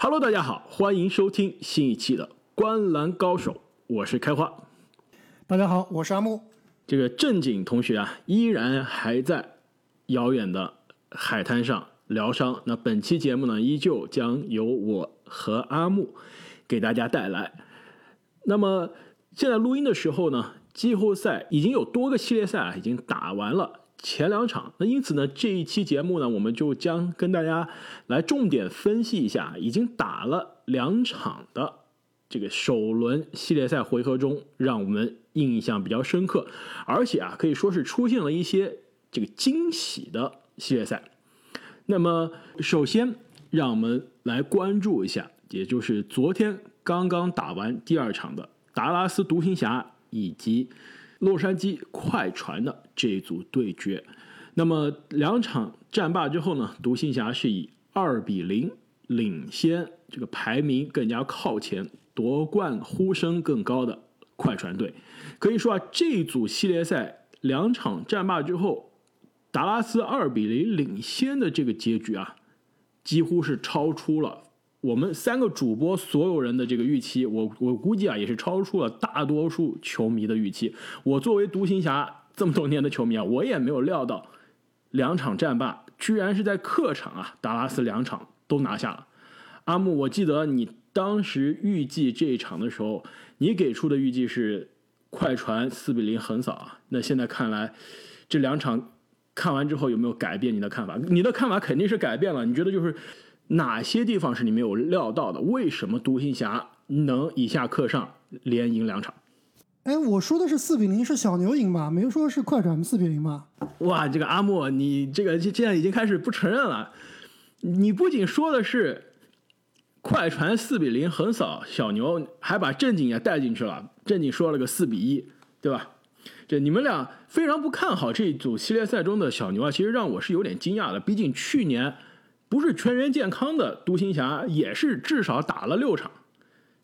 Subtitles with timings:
[0.00, 3.52] Hello，大家好，欢迎收听新一期的《观篮高手》，
[3.88, 4.52] 我是开花。
[5.44, 6.40] 大家好，我是阿木。
[6.86, 9.56] 这个正经同学啊，依然还在
[10.06, 10.74] 遥远的
[11.10, 12.62] 海滩上疗伤。
[12.66, 16.14] 那本期节目呢，依旧将由我和阿木
[16.68, 17.54] 给大家带来。
[18.44, 18.90] 那么
[19.34, 24.72] 现在录音的时候呢，季后赛已经有多个系列赛啊，已经打完了前两场。
[24.78, 27.68] 那因此呢，这一期节目呢，我们就将跟大家
[28.06, 31.74] 来重点分析一下已经打了两场的
[32.28, 36.46] 这个首轮系列赛回合中，让我们印象比较深刻，
[36.86, 38.76] 而且啊，可以说是出现了一些
[39.10, 41.02] 这个惊喜的系列赛。
[41.86, 43.14] 那么，首先
[43.50, 50.68] 让我们来关注一下，也就是昨天刚刚打完第二场的达拉斯独行侠以及
[51.18, 54.04] 洛杉矶快船的这一组对决。
[54.54, 58.70] 那么两场战罢之后呢，独行侠是以二比零
[59.06, 64.02] 领先，这个排名更加靠前、夺冠呼声更高的
[64.36, 64.94] 快船队。
[65.38, 68.90] 可以说啊，这组系列赛两场战罢之后，
[69.52, 72.36] 达拉斯二比零领先的这个结局啊，
[73.04, 74.42] 几乎是超出了
[74.80, 77.26] 我们三个主播所有人的这个预期。
[77.26, 80.74] 我我估计啊，也是超出了大多数球迷的预期。
[81.02, 84.26] 我作为独行侠这么多年的球迷啊，我也没有料到
[84.90, 89.06] 两场战罢居然是在客场啊，达拉斯两场都拿下了。
[89.64, 93.04] 阿木，我记得你当时预计这一场的时候，
[93.38, 94.70] 你给出的预计是
[95.10, 96.78] 快船四比零横扫啊。
[96.90, 97.74] 那现在看来，
[98.28, 98.92] 这两场
[99.34, 100.96] 看完之后有没有改变你的看法？
[101.08, 102.46] 你的看法肯定是改变了。
[102.46, 102.94] 你觉得就是
[103.48, 105.40] 哪些地方是你没有料到的？
[105.40, 109.14] 为什么独行侠能以下克上，连赢两场？
[109.84, 111.90] 哎，我说的是四比零是小牛赢吧？
[111.90, 113.46] 没说是快船四比零吧？
[113.78, 116.92] 哇，这个阿莫，你这个现在已经开始不承认了。
[117.60, 119.12] 你不仅说的是
[120.02, 123.90] 快船四比零横扫小牛，还把正经也带进去了。
[124.04, 125.26] 正经说了个四比一，
[125.62, 125.90] 对吧？
[126.46, 131.00] 这你们俩非常不看好这一组系列赛中的小牛啊，其实让我是有点惊讶的。
[131.00, 131.94] 毕竟去年
[132.48, 136.10] 不是全员健康的独行侠也是至少打了六场，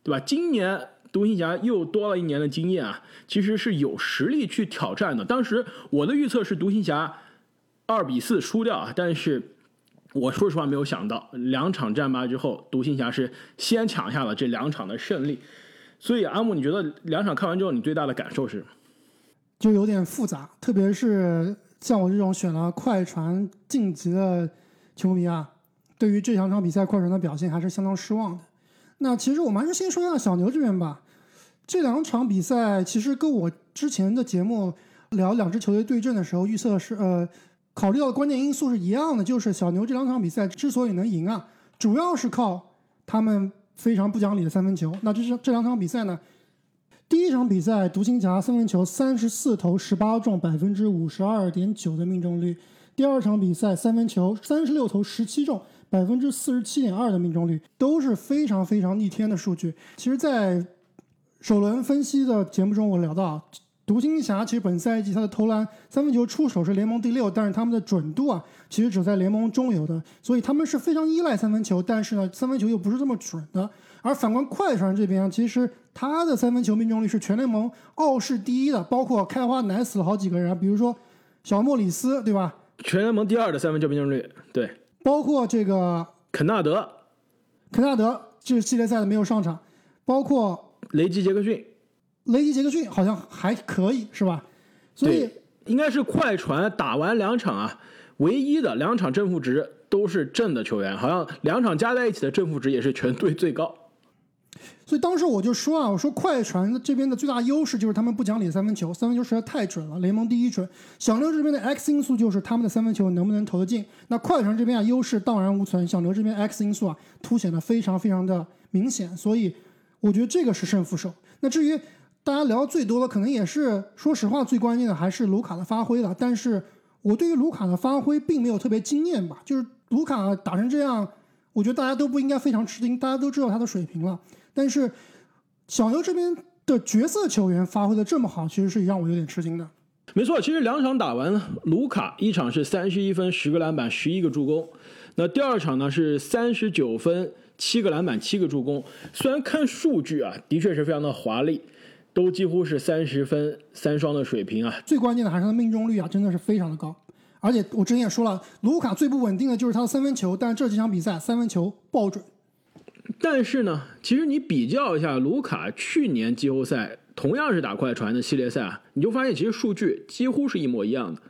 [0.03, 0.21] 对吧？
[0.21, 5.25] 今年独行侠又多了一年的经验啊，其实是有实力去挑战的。
[5.25, 7.15] 当时我的预测是独行侠
[7.87, 9.43] 二比四输掉啊，但是
[10.13, 15.39] 我说实话没有想到，两场战罢之后，独行侠是先抢下了这两场的胜利。
[15.99, 18.65] 所以阿木，你觉得两场看完之后，你最大的感受是？
[19.59, 24.51] 就有点复杂，特别是像我这种选了快船晋级的
[24.95, 25.49] 球迷啊，
[26.04, 28.38] 对于这两场比赛快船的表现还是相当失望的。
[28.98, 31.00] 那其实我们还是先说一下小牛这边吧。
[31.66, 34.70] 这两场比赛其实跟我之前的节目
[35.12, 37.26] 聊两支球队对阵的时候预测是呃
[37.72, 41.48] 考虑到的关键因素是一样的，就是小牛这两场比赛之所以能赢啊，
[41.78, 42.75] 主要是靠
[43.06, 44.94] 他们非常不讲理的三分球。
[45.00, 46.21] 那这是这两场比赛呢？
[47.09, 52.54] 第一场比赛，独行侠三分球三十四投十八中，百分之五十二点九的命中率。
[52.94, 55.60] 第二场比赛，三分球三十六投十七中，
[55.94, 59.72] 百分之四十七点二的命中率，都是非常非常逆天的数据。
[59.94, 60.60] 其实，在
[61.41, 63.41] 首轮分析的节目中，我聊到，
[63.87, 73.71] 独行侠其实本赛季他的投篮三分球出手是联盟第六，但是他们的准度啊，其实只在联盟中游的，所以他们是非常依赖三分球，但是呢，三分球又不是这么准的。
[74.03, 80.97] 而反观快船这边，其实他的三分球命中率是全联盟傲视第一的，包括开花奶死了好几个人，比如说
[81.44, 82.53] 小莫里斯，对吧？
[82.78, 84.69] 全联盟第二的三分球命中率，对，
[85.04, 86.88] 包括这个肯纳德、
[87.70, 89.59] 肯纳德，这系列赛的没有上场，
[90.06, 91.62] 包括雷吉杰克逊，
[92.25, 94.42] 雷吉杰克逊好像还可以，是吧？
[94.94, 95.28] 所以
[95.66, 97.78] 应该是快船打完两场啊，
[98.16, 103.76] 唯一的两场正负值都是正的球员，好像两场加在一起的正负值也是全队最高。
[104.87, 110.68] 所以当时我就说啊，我说快船这边的最大优势就是他们不讲理三分球，三分球实在太准了，联盟第一准。
[110.98, 113.84] 小牛这边的 X 因素就是他们的三分球能不能投得进。
[114.09, 119.16] 那快船这边啊优势荡然无存，小牛这边 X 因素啊凸显的非常非常的明显。
[119.16, 119.54] 所以
[120.01, 121.12] 我觉得这个是胜负手。
[121.41, 121.78] 那至于
[122.22, 126.15] 大家聊最多的，可能也是说实话最关键的还是卢卡的发挥了。
[126.18, 126.62] 但是
[127.00, 131.09] 我对于卢卡的发挥并没有特别惊艳吧，就是卢卡打成这样，
[131.54, 134.18] 我觉得大家都不应该非常吃惊，大家都知道他的水平了。
[134.54, 134.91] 但是
[135.68, 136.34] 小牛这边
[136.65, 139.68] 的角色球员发挥的这么好，其实是让我有点吃惊的。
[140.15, 144.68] 没错，其实两场打完，卢卡一场是三十一分、十个篮板、十一个助攻，
[145.16, 148.84] 那第二场呢是三十九分、七个篮板、七个助攻。
[149.12, 151.60] 虽然看数据啊，的确是非常的华丽，
[152.12, 154.72] 都几乎是三十分三双的水平啊。
[154.86, 156.95] 最关键的还是他的命中率啊，真的是非常的高。
[157.41, 162.24] 而且我之前也说了，卢卡最不稳定的就是他的三分球，但是这几场比赛三分球爆准。
[163.21, 171.21] 但是呢，其实你比较一下卢卡去年季后赛同样是打快船的系列赛啊，你就发现其实数据几乎是一模一样的。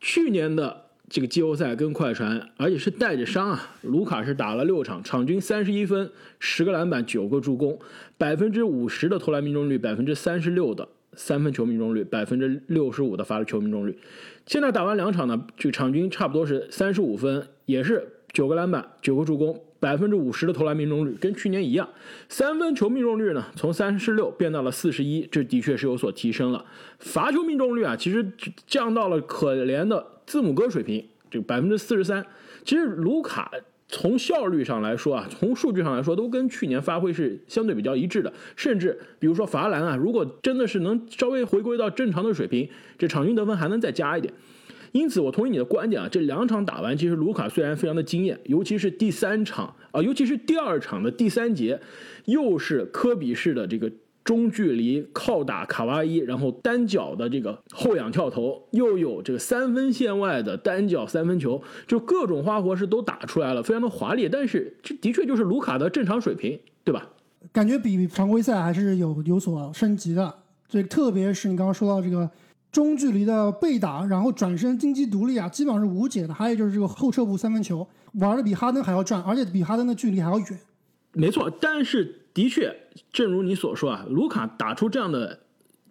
[0.00, 7.78] 去年的这个季后赛跟快船，而且是带着伤啊，卢卡是打了六场，场均三十一分、十个篮板、九个助攻，
[8.18, 13.98] 百分之五十的投篮命中率，百分之三十六的三分球命中率，百分之六十五的罚球命中率。
[14.46, 19.58] 现在打完两场呢，就场均差不多是三十五分，也是九个篮板、九个助攻。
[19.82, 21.88] 百分之五十的投篮命中率跟去年一样，
[22.28, 26.64] 三分球命中率呢从三十六变到了四十一，这的确是有所提升了。
[27.00, 28.24] 罚球命中率啊，其实
[28.64, 32.24] 降到了可怜的字母哥水平，这百分之四十三。
[32.64, 33.50] 其实卢卡
[33.88, 38.32] 从效率上来说啊，从数据上来说，都跟去年发挥是相对比较一致的。
[38.54, 44.32] 甚至比如说罚篮啊，如果真的是能稍微回归到正常的水平，这场均得分还能再加一点。
[44.92, 46.08] 因此，我同意你的观点啊。
[46.10, 51.80] 这两场打完，其实卢卡虽然非常的惊艳，尤其是第三场啊，尤其是第二场的第三节，
[52.26, 53.90] 又是科比式的这个
[54.22, 64.28] 中距离靠打卡哇伊，然后单脚的这个后仰跳投，又有这个三分线外的单脚三分球，就各种花活是都打出来了，非常的华丽。
[64.28, 67.08] 但是这的确就是卢卡的正常水平，对吧？
[67.50, 70.34] 感觉比常规赛还是有有所升级的。
[70.68, 72.30] 这特别是你刚刚说到这个。
[72.72, 76.32] 中距离的背打，然后转身金鸡独立啊，基本上是无解的。
[76.32, 80.60] 还有就是这个后撤步三分球，玩的比哈登还要转，而且比哈登的距离还要远。
[81.12, 82.74] 没错，但是的确，
[83.12, 85.40] 正如你所说啊，卢卡打出这样的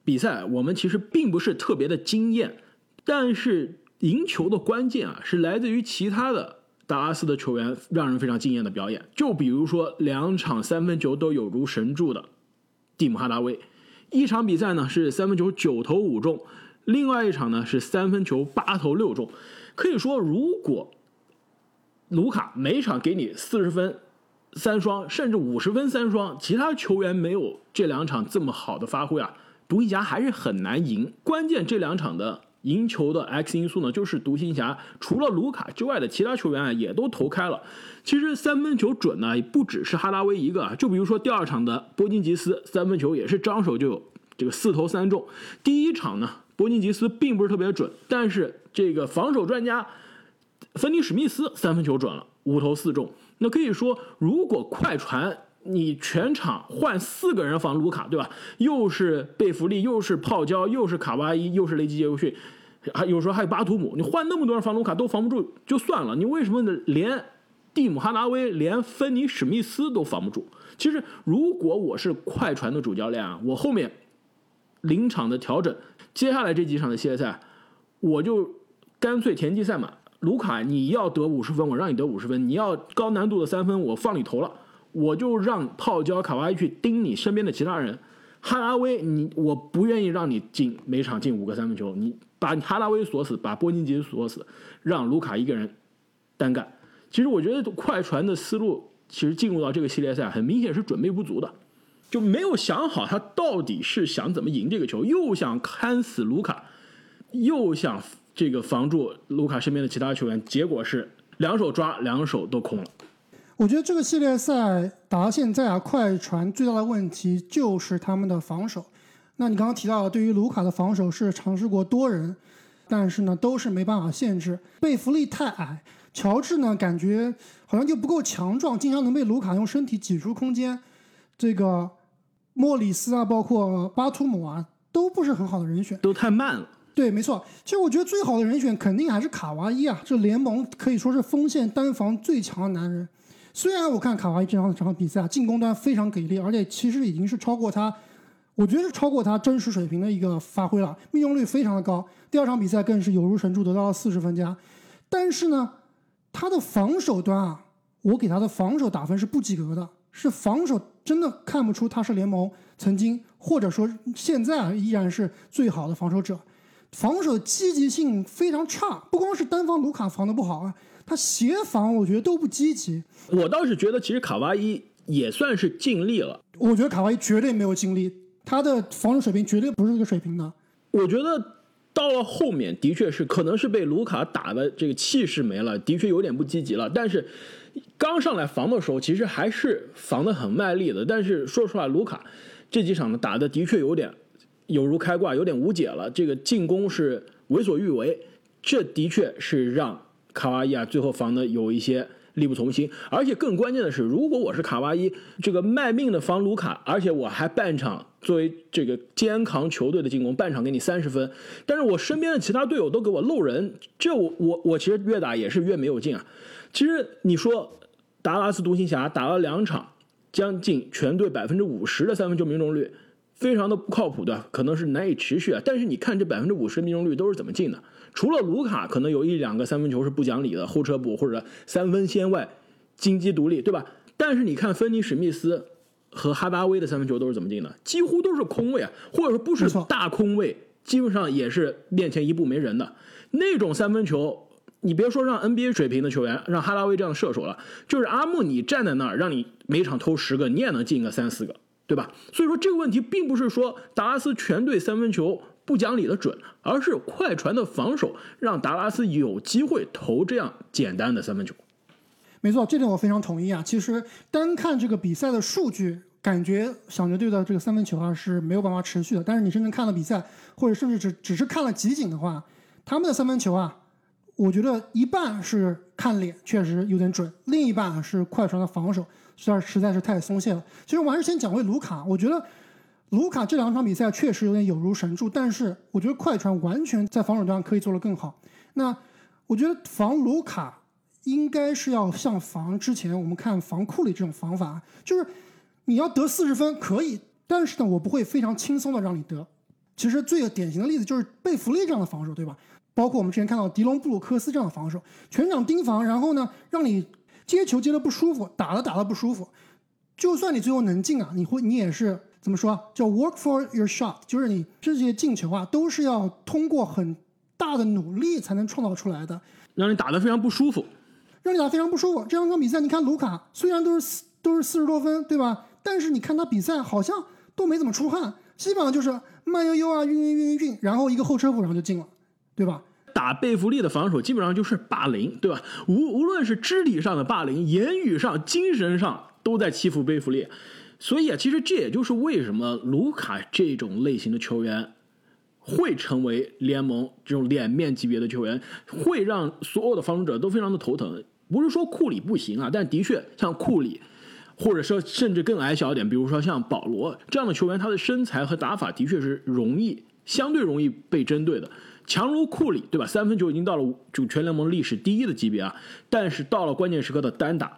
[0.04, 2.58] 比赛，我们其实并不是特别的惊艳。
[3.04, 6.56] 但是赢球的关键啊，是来自于其他的
[6.88, 9.06] 达拉斯的球员让人非常惊艳的表演。
[9.16, 12.26] 就比如说两场三分球都有如神助的
[12.98, 13.60] 蒂姆哈达威，
[14.10, 16.40] 一场比赛呢是三分球九投五中。
[16.86, 19.30] 另外一场呢是三分球八投六中，
[19.76, 20.92] 可以说如果
[22.10, 24.00] 卢卡每场给你四十分
[24.54, 29.34] 三双，甚至五十分三双，其他球员没有这两场这么好的发挥啊，
[29.70, 31.14] 独行侠还是很难赢。
[31.24, 37.62] 关键这两场的赢球的 X 因素呢，就是独行侠除了卢卡之外的其他球员啊也都投开了。
[38.04, 44.02] 其实三分球准呢，不只是哈达威一个啊，就比如说第二场的波金吉斯三分球也是张手就有
[44.36, 45.26] 这个四投三中。
[45.64, 46.30] 第一场呢。
[46.62, 49.84] 伯尼吉斯并不是特别准，但是这个防守专家
[50.76, 53.12] 芬尼史密斯三分球准了，五投四中。
[53.40, 58.30] 那可以说，如果快船你全场换四个人防卢卡，对吧？
[58.60, 62.36] 又是贝弗利，又是泡椒，又是卡哇伊，又是雷吉杰克逊，
[62.94, 67.26] 还有时候还有巴图姆，你换那么多人防卢卡都防不住就算了，你为什么连
[67.74, 70.46] 蒂姆哈达威、连芬尼史密斯都防不住？
[70.78, 73.92] 其实，如果我是快船的主教练啊，我后面
[74.82, 75.76] 临场的调整。
[76.14, 77.40] 接下来这几场的系列赛，
[78.00, 78.50] 我就
[79.00, 79.94] 干脆田忌赛马。
[80.20, 84.52] 卢卡，你要得五十分，我让你得五十分；你要高难度的三分，我放你投了。
[84.92, 87.98] 我就让泡椒卡哇伊去盯你身边的其他人。
[88.40, 94.46] 哈拉威，你我不愿意让你进每场进五个三分球，你把哈拉威锁死，把波金吉锁死，
[94.84, 95.76] 让卢卡一个人
[96.38, 96.72] 单干。
[97.10, 101.52] 其实我觉得快船的思路，其实进入到这个系列赛，很明显是准备不足的。
[102.12, 106.66] 就没有想好他到底是想怎么赢这个球，又想看死卢卡，
[107.32, 108.04] 又想
[108.36, 112.84] 这个防住卢卡身边的其他球员，结果是两手抓，两手都空了。
[113.56, 118.86] 我觉得这个系列赛打到现在啊，快船最大的问题就是他们的防守。
[119.38, 122.36] 那你刚刚提到了，对于卢卡的防守是尝试过多人，
[122.90, 124.60] 但是呢都是没办法限制。
[124.82, 125.82] 贝弗利太矮，
[126.14, 127.34] 乔治呢感觉
[127.66, 130.78] 好像就不够强壮，经常能被卢卡用身体挤出空间。
[131.38, 131.90] 这个。
[132.62, 136.68] 莫里斯啊，包括巴图姆啊，都不是很好的人选，都太慢了。
[136.94, 137.44] 对，没错。
[137.66, 143.10] 其实我觉得最好的人选肯定还是卡哇伊啊，这联盟可以说是锋线单防最强的男人。
[143.52, 147.92] 虽然我看卡哇伊这场这场比赛啊，进攻端非常给力，而且其实已经是超过他，
[148.54, 152.06] 我觉得是超过他真实水平的一个发挥了，命中率非常的高。
[152.30, 154.56] 第二场比赛更是有如神助，得到了四十分加。
[155.10, 155.68] 但是呢，
[156.32, 157.60] 他的防守端啊，
[158.04, 159.90] 我给他的防守打分是不及格的。
[160.14, 166.40] 是防守真的看不出他是联盟曾经或者说现在依然是最好的防守者，
[166.92, 170.74] 防守积极性非常差，不光是单防卢卡防的不好啊，
[171.06, 173.04] 他协防我觉得都不积极。
[173.30, 178.14] 我倒是觉得其实卡哇伊也算是尽力了，我觉得卡哇伊绝对没有尽力，
[178.46, 180.54] 他的防守水平绝对不是这个水平的。
[180.92, 181.44] 我觉得
[181.94, 187.28] 到了后面的确是可能是被卢卡打的这个气势没了，的确有点不积极了，但是。
[188.02, 191.06] 刚上来防的时候，其实还是防得很卖力的。
[191.06, 192.26] 但是说实话，卢卡
[192.72, 194.12] 这几场呢打的的确有点
[194.66, 196.10] 有如开挂，有点无解了。
[196.10, 198.20] 这个进攻是为所欲为，
[198.64, 200.04] 这的确是让
[200.34, 202.90] 卡哇伊啊最后防的有一些力不从心。
[203.12, 211.30] 而且更关键的是，如果我是卡哇伊，这个卖命的防卢卡，而且我还半场作为这个肩扛球队的进攻，半场给你三十分，
[211.68, 216.26] 但是我身边的其他队友都给我漏人，这我我我其实越打也是越没有劲啊。
[216.74, 217.78] 其实你说
[218.22, 219.94] 达拉斯独行侠打了两场，
[220.32, 222.92] 将近全队百分之五十的三分球命中率。
[223.34, 225.60] 非常的不靠谱的，可能是难以持续啊。
[225.66, 227.84] 但是你看这百分之五十命中率都是怎么进的？
[228.14, 232.48] 除了卢卡，可能有一两个三分球是不讲理的后撤步或者三分线外
[232.96, 233.84] 金鸡独立，对吧？
[234.16, 235.66] 但是你看芬尼史密斯
[236.12, 237.76] 和哈达威的三分球都是怎么进的？
[237.84, 242.94] 几乎都是空位啊，或者说不是大空位，基本上也是面前一步没人的
[243.32, 244.48] 那种三分球。
[244.82, 247.58] 你别说让 NBA 水平的球员，让哈拉威这样的射手了，
[247.88, 251.56] 就是阿木，你站在那儿，让你每场投十个，你也能进个三四个。
[251.88, 252.10] 对吧？
[252.32, 261.54] 所以说这个问题并不是说达拉斯全队三分球不讲理的准，而是快船的防守让达拉斯有机会投这样简单的三分球。
[262.40, 263.62] 没错，这点我非常同意啊。
[263.62, 269.22] 其实单看这个比赛的数据，感觉小牛队的这个三分球啊是没有办法持续的。
[269.22, 270.24] 但是你真正看了比赛，
[270.56, 272.42] 或者甚至只只是看了集锦的话，
[272.86, 273.80] 他们的三分球啊，
[274.36, 279.06] 我觉得一半是看脸，确实有点准；另一半是快船的防守。
[279.38, 280.64] 实在实在是太松懈了。
[280.86, 282.44] 其实我还是先讲回卢卡，我觉得
[283.10, 288.40] 卢卡这两场比赛确实有点有如神助，但是我觉得快船完全在防守端可以做得更好。
[288.76, 288.96] 那
[289.48, 290.84] 我觉得防卢卡
[291.24, 295.26] 应该是要像防之前我们看防库里这种防法，就是
[295.86, 299.48] 你要得四十分可以，但是呢我不会非常轻松的让你得。
[299.98, 302.56] 其实最典型的例子就是贝弗利这样的防守，对吧？
[303.02, 307.04] 包括我们之前看到迪隆布鲁克斯这样的防守，全场盯防，然后呢让你。
[307.48, 309.46] 接球接的不舒服，打了打的不舒服，
[310.16, 312.80] 就算你最后能进啊，你会你也是怎么说？
[312.94, 317.14] 叫 work for your shot，就是你这些进球啊，都是要通过很
[317.58, 319.42] 大的努力才能创造出来的，
[319.76, 320.86] 让你打得非常不舒服，
[321.42, 322.24] 让你打非常不舒服。
[322.30, 325.66] 这两场比赛，你看卢卡虽然都是四都是四十多分，对吧？
[325.84, 327.22] 但是你看他比赛好像
[327.54, 332.08] 都没怎么出汗，基本上就是慢悠悠啊，运运运运运，然后一个后撤步然后就进了，
[332.56, 332.82] 对吧？
[333.14, 335.62] 打贝弗利的防守基本上就是霸凌，对吧？
[335.88, 340.48] 无无论是肢体上的霸凌，言语上、精神上都在欺负贝弗利。
[341.00, 344.94] 所以啊，其实这也就是为什么卢卡这种类型的球员
[345.60, 351.24] 会成为联盟这种脸面级别的球员，会让所有的防守者都非常的头疼。
[351.50, 354.00] 不是说库里不行啊，但的确像库里，
[354.56, 361.70] 或者说甚至更矮小一点，比如说像保罗这样的球员，他的身材和打法的确是容易相对容易被针对的。
[362.12, 363.08] 强如库里，对吧？
[363.08, 365.74] 三分球已经到了就全联盟历史第一的级别啊！
[366.10, 367.72] 但是到了关键时刻的单打，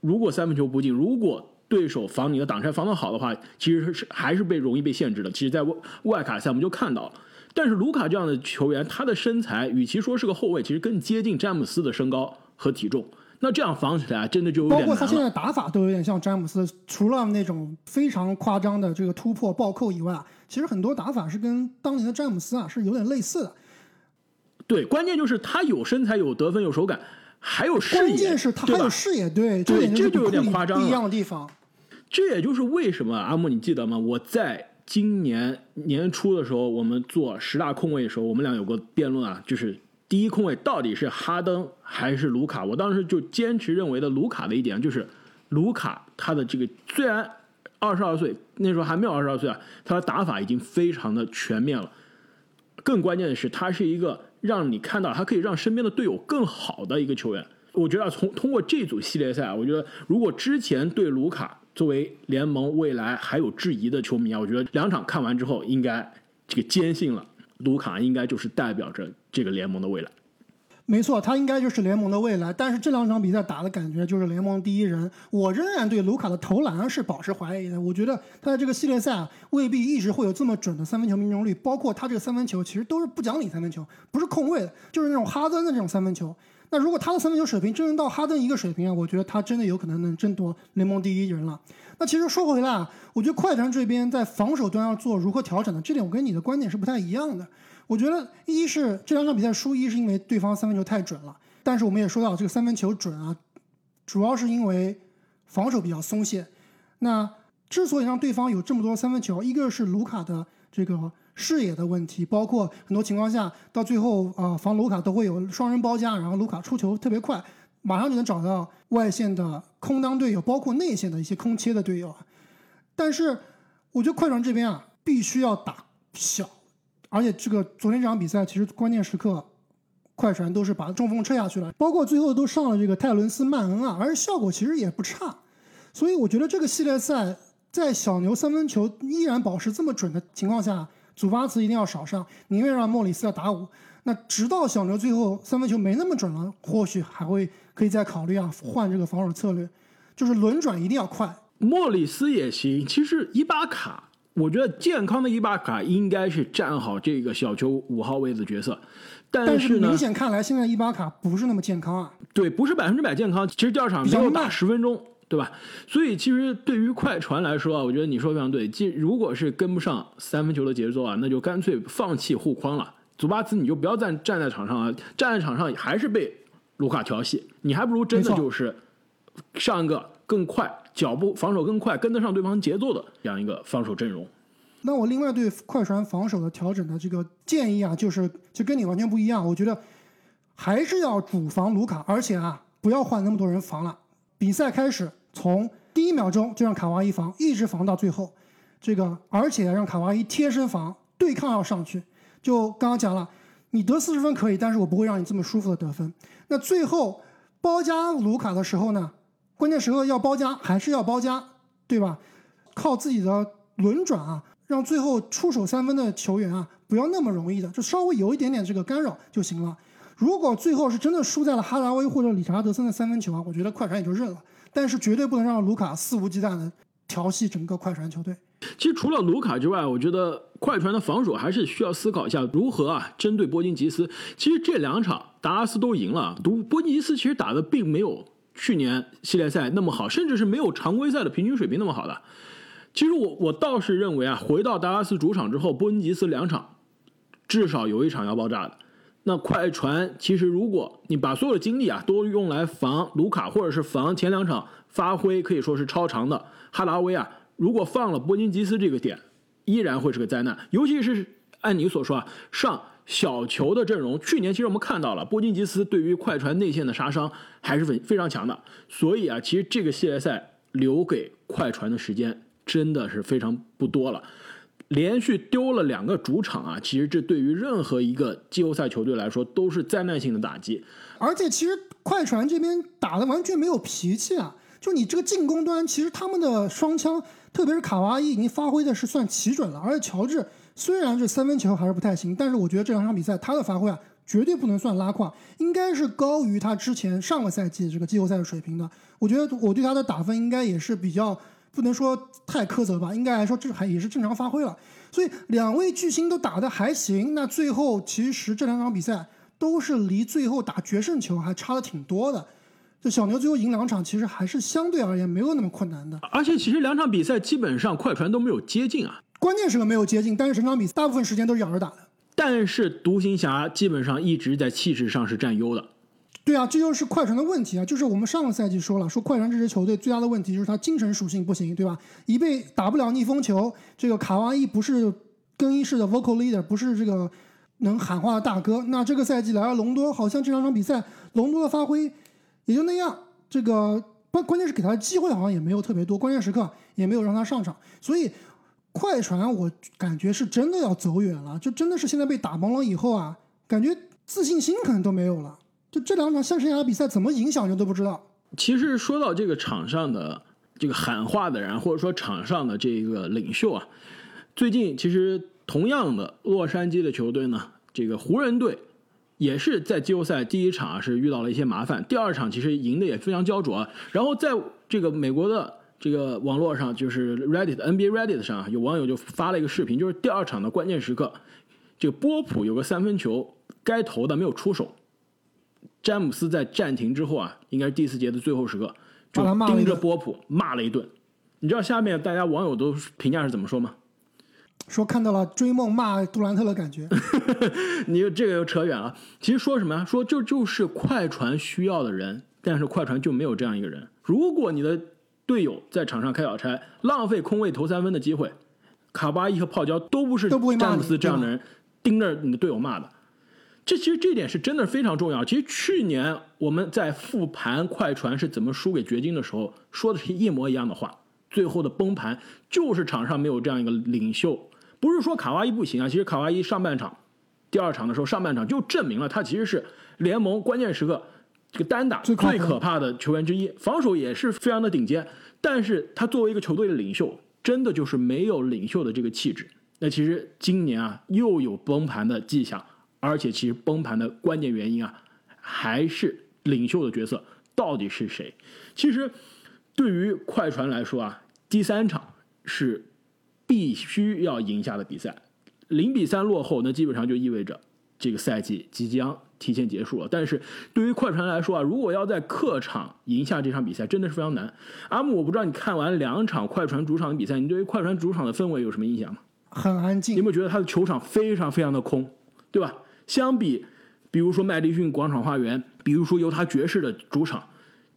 [0.00, 5.30] 如果三分球不进，如果对手防你的挡拆防得好的话，其实是还是被容易被限制的。
[5.30, 7.12] 其实，在外外卡赛我们就看到了。
[7.54, 13.04] 但是卢卡这样的球员，他的身材与其说是个后卫，其实更接近詹姆斯的身高和体重。
[13.38, 20.20] 那这样防起来真的就有点包括他现在打法都有点像詹姆斯，除了那种非常夸张的这个突破暴扣以外。
[20.48, 23.54] 其实很多打法是跟当年的詹姆斯啊是有点类似的，
[24.68, 27.00] 对，关键就是他有身材、有得分、有手感，
[27.40, 31.50] 还有视野，关键是他还有视野，对，对，这就有点夸张不一样的地方。
[32.08, 33.98] 这也就是为什么阿木你记得吗？
[33.98, 39.76] 我在今年年初的时候，我们做十大控卫的时候，我们俩有过辩论啊，就是
[40.08, 42.64] 第一控卫到底是哈登还是卢卡？
[42.64, 45.08] 我当时就坚持认为的卢卡的一点就是，
[45.48, 47.28] 卢卡他的这个虽然。
[47.80, 51.88] 二十二岁，那时候还没有二十二岁啊，他的打法已经非常的全面了。
[52.82, 57.46] 更关键的是，他是一个让你看到他可以让身边的队友更好的一个球员。
[57.72, 66.12] 我觉得从通过这组系列赛，我觉得如果之前对卢卡作为联盟未来还有质疑的球迷啊，我觉得两场看完之后，应该
[66.48, 67.24] 这个坚信了
[67.58, 70.10] 卢卡应该就是代表着这个联盟的未来。
[70.90, 72.50] 没错，他应该就是联盟的未来。
[72.50, 75.08] 但是这两场比赛打的感觉就是联盟第一人。
[75.28, 77.78] 我仍然对卢卡的投篮是保持怀疑的。
[77.78, 81.52] 我觉得他在这个系列赛啊，未必一直会有这么准的三分球命中率。
[81.52, 86.34] 包括他这个三分球，其实都是不讲理三分球，不是控卫的，就是那种哈登的这种三分球。
[86.70, 91.60] 那如果他的三分球水平真能到哈登一个水平啊，我觉得他真的有可能能争夺联盟第一人了。
[91.98, 95.82] 那其实说回来啊，我觉得快船这边在防守端要做如何调整呢？
[95.84, 97.46] 这点我跟你的观点是不太一样的。
[97.88, 101.36] 我觉得一是这两场比赛输，一是因为对方三分球太准了。
[101.64, 103.36] 但是我们也说到，这个三分球准啊，
[104.06, 105.00] 主要是因为
[105.46, 106.46] 防守比较松懈。
[107.00, 107.28] 那
[107.68, 117.42] 之所以让对方有这么多三分球，一个是卢卡的这个视野的问题，包括很多情况下到最后啊防卢卡都会有双人包夹，然后卢卡出球特别快，
[117.82, 122.14] 马上就能找到外线的空当队友，包括内线的一些空切的队友。
[122.94, 123.38] 但是
[123.92, 126.48] 我觉得快船这边啊，必须要打小。
[127.08, 129.44] 而且这个昨天这场比赛，其实关键时刻，
[130.14, 135.38] 快船都是把中锋撤下去了，包括最后都上了这个泰伦斯曼恩啊，而效果其实也不差。
[135.92, 137.36] 所以我觉得这个系列赛
[137.72, 140.86] 在小牛三分球依然保持这么准的情况下，
[141.16, 143.66] 祖巴茨一定要少上，宁愿让莫里斯要打五。
[144.04, 149.68] 那直到小牛最后三分球没那么准了，或许还会可以再考虑啊换这个防守策略，
[150.14, 151.34] 就是轮转一定要快。
[151.58, 154.07] 莫里斯也行，其实伊巴卡。
[154.38, 158.78] 我觉得健康的伊巴卡应该是站好这个小球五号位的角色，
[159.30, 162.12] 但是明显看来现在伊巴卡不是那么健康啊。
[162.32, 163.46] 对，不是百分之百健康。
[163.48, 165.50] 其实第二场没有打十分钟，对吧？
[165.86, 168.68] 所以其实对于快船来说啊，我觉得你说非常对。
[168.68, 172.94] 即如果是跟不上三分球的节奏啊，那就干脆放弃护框了。
[173.16, 176.32] 祖巴茨你就不要站站在场上啊，站在场上还是被
[176.76, 178.74] 卢卡调戏，你还不如真的就是
[179.54, 180.72] 上一个更快。
[180.98, 184.26] 脚步防守更快，跟得上对方节奏的这样一个防守阵容。
[184.82, 189.46] 那我另外对快船防守的调整的这个建议啊，就是就跟你完全不一样。
[189.46, 189.80] 我觉得
[190.56, 193.96] 还是要主防卢卡，而且啊，不要换那么多人防了。
[194.38, 198.32] 比赛开始从第一秒钟就让卡哇伊防，一直防到最后。
[198.80, 202.02] 这个而且让卡哇伊贴身防，对抗要上去。
[202.42, 203.28] 就刚刚讲了，
[203.70, 206.12] 你得四十分可以，但是我不会让你这么舒服的得分。
[206.48, 207.20] 那最后
[207.60, 209.12] 包夹卢卡的时候呢？
[209.58, 211.42] 关键时刻要包夹还是要包夹，
[211.86, 212.16] 对吧？
[212.74, 219.76] 靠自己的轮转啊，让最后出手三分的球员啊不要那么容易的，就稍微有一点点这个干扰就行了。
[220.16, 224.36] 如果最后是真的输在了哈达威或者理查德森的三分球啊，我觉得快船也就认了。
[224.72, 226.70] 但是绝对不能让卢卡肆无忌惮的
[227.08, 228.36] 调戏整个快船球队。
[228.76, 234.08] 其实除了卢卡之外，我觉得快船的防守还是需要思考一下如何啊针对波金吉斯。
[234.36, 238.24] 其实这两场达拉斯都赢了，独波金吉斯其实打的并没有。
[238.60, 242.20] 去年系列赛那么好，甚至是没有常规赛的平均水平那么好的。
[242.92, 246.74] 其实我我倒是认为啊，回到达拉斯主场之后，波恩吉斯两场
[247.46, 248.76] 至少有一场要爆炸的。
[249.22, 259.20] 那快船其实如果你把所有的精力啊都用来防卢卡，或者是防前两场发挥可以说是超长的哈达威啊，如果放了波金吉斯这个点，
[259.66, 260.58] 依然会是个灾难。
[260.70, 261.24] 尤其是
[261.60, 262.82] 按你所说啊，上。
[263.08, 274.22] 小球的阵容，去年其实我们看到了波金吉斯对于快船内线的杀伤还是非非常强的，所以啊，其实这个系列赛留给快船的时间真的是非常不多了。
[274.88, 280.84] 连续丢了两个主场啊，其实这对于任何一个季后赛球队来说都是灾难性的打击。
[281.18, 287.22] 而且其实快船这边打的完全没有脾气啊，就你这个进攻端，其实他们的双枪，
[287.54, 290.46] 特别是卡哇伊已经发挥的是算奇准了，而且乔治。
[290.78, 298.88] 虽然这三分球还是不太行，但是我觉得这两场比赛他的发挥啊，绝对不能算拉胯，应该是高于他之前上个赛季这个季后赛的水平的。
[299.18, 301.36] 我觉得我对他的打分应该也是比较
[301.72, 304.76] 不能说太苛责吧，应该来说这还也是正常发挥了。
[305.10, 309.26] 所以两位巨星都打得还行，那最后其实这两场比赛
[309.58, 312.46] 都是离最后打决胜球还差的挺多的。
[313.00, 316.20] 就小牛最后赢两场，其实还是相对而言没有那么困难的。
[316.30, 319.20] 而且其实两场比赛基本上快船都没有接近啊。
[319.48, 321.96] 关键时刻没有接近，但是整场比赛大部分时间都是仰着打的。
[322.34, 325.82] 但是独行侠基本上一直在气势上是占优的。
[326.44, 327.84] 对啊，这就是快船的问题啊！
[327.86, 331.98] 就是我们上个赛季说了，说快船这支球队最大的问题就是他精神属性不行，对吧？
[332.26, 335.10] 一被打不了逆风球，这个卡哇伊不是
[335.56, 337.30] 更衣室的 vocal leader，不是这个
[337.78, 338.84] 能喊话的大哥。
[338.88, 342.12] 那这个赛季来了隆多，好像这两场比赛隆多的发挥
[342.66, 343.18] 也就那样。
[343.48, 348.30] 这个关关键是给他的机会好像也没有特别多，关键时刻也没有让他上场，所以。
[348.98, 355.56] 快船，我感觉是真的要走远了，就真的是现在被打懵了以后啊，感觉自信心可能都没有了。
[355.90, 358.20] 就这两场剩下的比赛怎么影响，就都不知道。
[358.56, 360.42] 其实说到这个场上的
[360.78, 363.88] 这个喊话的人，或者说场上的这个领袖啊，
[364.54, 367.62] 最近其实同样的洛杉矶的球队呢，
[367.94, 368.78] 这个湖人队
[369.36, 374.50] 也是在季后赛第一场是遇到了一些麻烦，第二场其实赢的也非常焦灼，然后在
[374.88, 375.77] 这个美国的。
[376.00, 381.32] 这个网络上就是 Reddit NBA Reddit 上有网友就发了一个视频，就是第二场的关键时刻，
[381.98, 384.94] 这个波普有个三分球该投的没有出手，
[386.02, 388.94] 詹姆斯在暂停之后啊，应该是第四节的最后时刻，
[389.32, 391.08] 就盯着波普骂了一顿。
[391.60, 393.96] 你知道下面大家网友都评价是怎么说吗？
[394.86, 397.08] 说看到了追梦骂杜兰特的感觉。
[398.06, 399.14] 你这个又扯远了。
[399.40, 400.04] 其实说什么呀？
[400.04, 404.06] 说就就是快船需要的人，但是快船就没有这样一个人。
[404.22, 404.98] 如果你的
[405.48, 408.52] 队友在场上开小差，浪费空位投三分的机会，
[409.14, 411.58] 卡巴伊和泡椒都不是詹姆斯这样的人
[412.02, 413.08] 盯着你的队友骂的。
[413.86, 415.42] 这其实这点是真的非常重要。
[415.42, 421.10] 其实去年我们在复盘快船是怎么输给掘金的时候，说的是一模一样的话。
[421.50, 424.68] 最后的崩盘就是场上没有这样一个领袖，
[425.00, 426.06] 不是说卡哇伊不行啊。
[426.06, 427.16] 其实卡哇伊上半场
[427.70, 429.86] 第二场的时候，上半场就证明了他其实是
[430.18, 431.22] 联盟关键时刻
[431.70, 435.26] 这个单打最最可怕的球员之一，防守也是非常的顶尖。
[435.60, 439.68] 但是他作为一个球队的领袖，真的就是没有领袖的这个气质。
[439.98, 442.84] 那其实今年啊，又有崩盘的迹象，
[443.20, 445.22] 而且其实崩盘的关键原因啊，
[445.60, 447.42] 还是领袖的角色
[447.74, 448.54] 到底是谁？
[448.94, 449.30] 其实
[449.96, 453.04] 对于快船来说啊，第三场是
[453.66, 455.34] 必须要赢下的比赛，
[455.88, 457.80] 零比三落后，那基本上就意味着
[458.18, 460.28] 这个赛季即将提前结束了。
[460.30, 460.60] 但是
[460.92, 464.72] 对于快船来说啊，如果要在客场赢下这场比赛，真的是非常难。
[465.08, 469.38] 阿木，我不知道你看完两场快船主场的比赛，你对于快船主场的氛围有什么印象吗？
[469.70, 470.44] 很安静你有。
[470.44, 472.28] 没有觉得他的球场非常非常的空，
[472.70, 472.92] 对吧？
[473.26, 473.84] 相比，
[474.30, 477.62] 比如说麦迪逊广场花园，比如说犹他爵士的主场，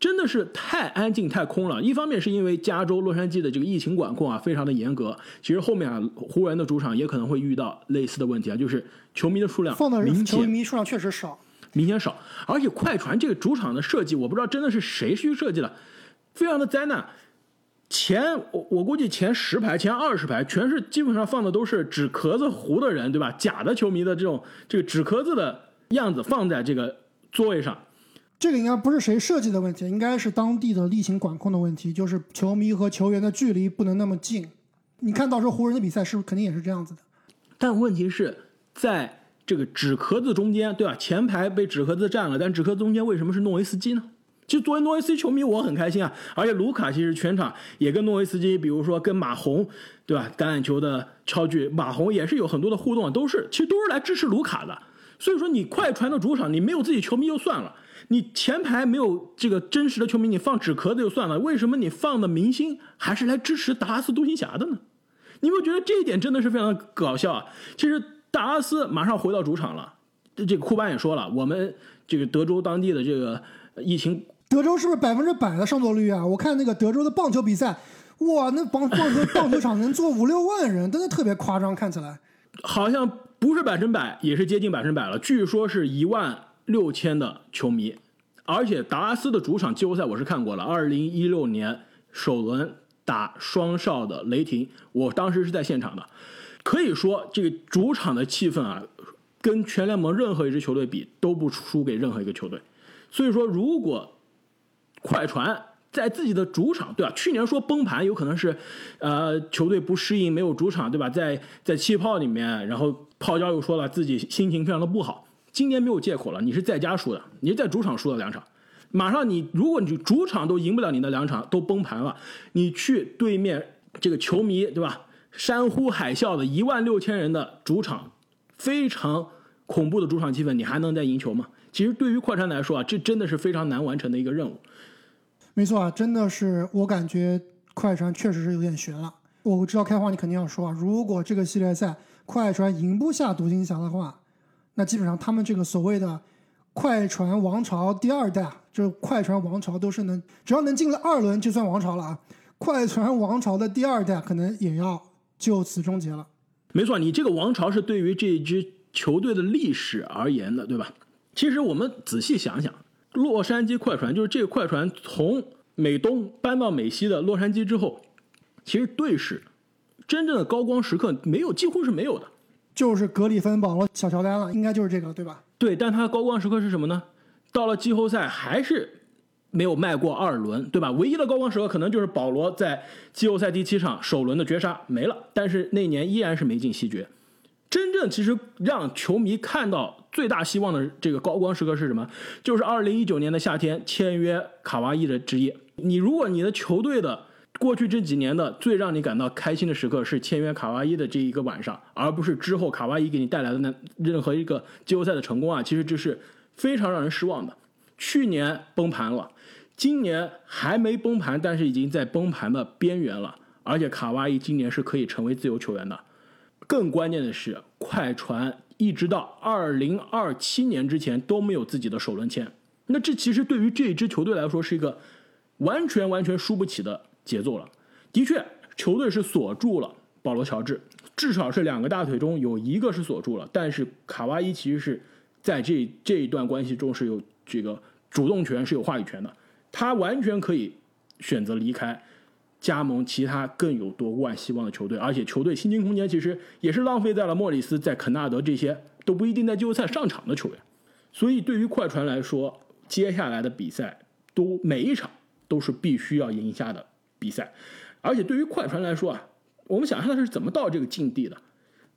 [0.02, 1.80] 真的是太安静太空了。
[1.80, 8.84] 一方面是因为加州洛杉矶的这个疫情管控啊非常的严格，其实后面啊湖人的主场也可能会遇到类似的问题啊，就是
[9.14, 11.40] 球迷的数量明球迷数量确实少，
[11.74, 15.72] 明显少，而且快船这个主场的设计，我不知道真的是谁去设计的，
[16.34, 17.06] 非常的灾难。
[17.88, 23.32] 前我我估计前十排、前二十排全是基本上放的都是纸壳子糊的人，对吧？
[23.34, 25.60] 假的球迷的这种这个纸壳子的
[25.90, 26.96] 样子放在这个
[27.32, 27.78] 座位上，
[28.42, 34.50] 这个应该不是谁设计的问题，应该是当地的例行管控的问题，就是球迷和球员的距离不能那么近。
[35.02, 37.02] 你看到时候湖人的比赛是不是肯定也是这样子的？
[37.60, 38.36] 但问题是
[38.74, 40.96] 在这个纸壳子中间，对吧？
[40.96, 44.02] 前排被纸壳子占了，但纸壳子中间为什么是诺维斯基呢？
[44.48, 46.12] 其实作为诺维斯基球迷，我很开心啊。
[46.34, 49.70] 而且卢卡其实全场也跟诺维斯基，比如说跟马洪，
[50.08, 50.32] 对吧？
[50.36, 54.82] 橄榄球的超巨，马洪也是有很多的互动，都是其实都是来支持卢卡的。
[55.22, 57.76] 所以说，你快船的主场，你没有自己球迷就算了，
[58.08, 64.80] 你前排没有这个真实的球迷，你放纸壳子就算了，为什么你放的明星还是来支持达拉斯独行侠的呢？
[65.42, 67.46] 你有没有觉得这一点真的是非常的搞笑啊？
[67.78, 69.94] 其实达拉斯马上回到主场了，
[70.36, 71.76] 这这个库班也说了，我们
[72.08, 73.40] 这个德州当地的这个
[73.78, 76.26] 疫情德州是不是百分之百的上座率啊？
[76.26, 77.78] 我看那个德州的棒球比赛，
[78.18, 82.20] 哇，那棒棒球棒球场能坐五六万人，真的特别夸张，看起来。
[82.64, 83.08] 好像
[83.42, 85.18] 不是百分百，也是接近百分百了。
[85.18, 87.96] 据说是一万六千的球迷，
[88.46, 91.80] 而且达拉斯的主场季后赛我是看过了，二零一六年
[92.12, 96.06] 首轮打双少的雷霆，我当时是在现场的。
[96.62, 98.84] 可以说，这个主场的气氛啊，
[99.42, 102.62] 跟全联盟任何一支球队比都不输给任何一个球队。
[103.10, 104.20] 所以说，如果
[105.02, 105.60] 快船
[105.92, 107.12] 在自己的主场，对吧？
[107.16, 108.56] 去年说崩盘，有可能是，
[109.00, 111.10] 呃，球队不适应，没有主场，对吧？
[111.10, 115.26] 在在气泡里面，然后泡椒又说了自己心情非常的不好。
[115.54, 118.44] 今年没有借口了，你是在家输的，你是在主场输了两场，
[118.90, 122.18] 马上你如果你主场都赢不了你的两场，都崩盘了，
[122.54, 125.02] 你去对面这个球迷，对吧？
[125.32, 128.12] 山呼海啸的一万六千人的主场，
[128.58, 129.28] 非常
[129.66, 131.48] 恐怖的主场气氛，你还能再赢球吗？
[131.72, 134.58] 其实对于快船来说啊，这真的是非常难完成的一个任务。
[135.54, 137.42] 没错啊，真的是我感觉
[137.74, 139.14] 快船确实是有点悬了。
[139.44, 144.20] 我知道开花你肯定要说啊，如果这个系列赛快船赢不下独行侠的话，
[144.76, 146.22] 那基本上他们这个所谓的
[146.74, 152.20] 快船王朝第二代，就是快船王朝都是能只要能进了二轮就算王朝了啊。
[152.58, 155.02] 快船王朝的第二代可能也要
[155.38, 156.28] 就此终结了。
[156.74, 160.94] 没错，你这个王朝是对于这支球队的历史而言的，对吧？
[161.36, 162.74] 其实我们仔细想想，
[163.14, 165.44] 洛杉矶快船就是这个快船从
[165.76, 168.00] 美东搬到美西的洛杉矶之后，
[168.64, 169.42] 其实队史
[170.12, 172.28] 真正的高光时刻没有，几乎是没有的。
[172.76, 175.42] 就是格里芬保罗小乔丹了，应该就是这个对吧？
[175.58, 177.02] 对，但他的高光时刻是什么呢？
[177.54, 179.04] 到了季后赛还是
[179.52, 180.92] 没有迈过二轮，对吧？
[180.92, 187.08] 唯一的高光时刻可能就是保罗在季后赛第七场首轮的绝杀没了，但是那年依然是没进西决。
[187.70, 192.06] 真正其实让球迷看到最大希望的这个高光时刻是什么？
[192.44, 195.56] 就是二零一九年的夏天签约卡哇伊的职业。
[195.78, 197.28] 你如果你的球队的
[197.62, 206.20] 过去这几年的最让你感到开心的时刻是签约卡哇伊的这一个晚上，而不是之后卡哇伊给你带来的那任何一个季后赛的成功啊，其实这是
[206.56, 207.56] 非常让人失望的。
[208.00, 209.30] 去年崩盘了，
[209.78, 213.36] 今年还没崩盘，但是已经在崩盘的边缘了。
[213.62, 216.00] 而且卡哇伊今年是可以成为自由球员的。
[216.66, 222.52] 更关键的是，快船一直到二零二七年之前都没有自己的首轮签。
[222.88, 224.98] 那这其实对于这支球队来说是一个
[225.58, 227.68] 完全完全输不起的节奏了。
[228.12, 230.82] 的确，球队是锁住了保罗·乔治，
[231.16, 233.50] 至少是两个大腿中有一个是锁住了。
[233.52, 235.02] 但是卡哇伊其实是
[235.42, 239.34] 在这这一段关系中是有这个主动权、是有话语权的，
[239.72, 240.74] 他完全可以
[241.20, 242.04] 选择离开。
[242.60, 250.60] 加盟其他更有夺冠希望的球队，而且球队薪金空间其实也是浪费在了莫里斯在肯纳德这些都不一定在季后赛上场的球员。
[251.12, 253.98] 所以对于快船来说，接下来的比赛
[254.36, 255.10] 都每一场
[255.48, 256.86] 都是必须要赢下的
[257.22, 257.54] 比赛。
[258.02, 259.28] 而且对于快船来说啊，
[259.68, 261.38] 我们想象的是怎么到这个境地的？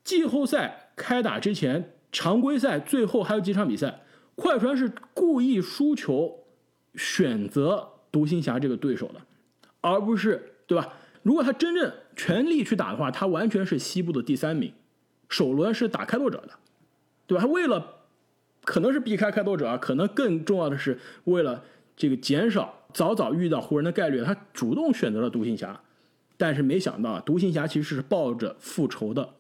[0.05, 4.03] 季后赛开打之前，常规赛最后还有几场比赛，
[4.35, 6.45] 快船是故意输球，
[6.95, 9.21] 选择独行侠这个对手的，
[9.81, 10.93] 而不是对吧？
[11.23, 14.75] 如果他真正全力去打的话，他完全是西部的第三名，
[15.31, 16.51] 首轮是打开拓者的，
[17.27, 17.43] 对吧？
[17.43, 18.03] 他为了
[18.63, 21.65] 可能是避开开拓者啊，可能更重要的是为了
[21.97, 25.81] 这个减少早早遇到湖人的概率，他主动选择了独行侠。
[26.37, 29.35] 但是没想到，独行侠其实是抱着复仇的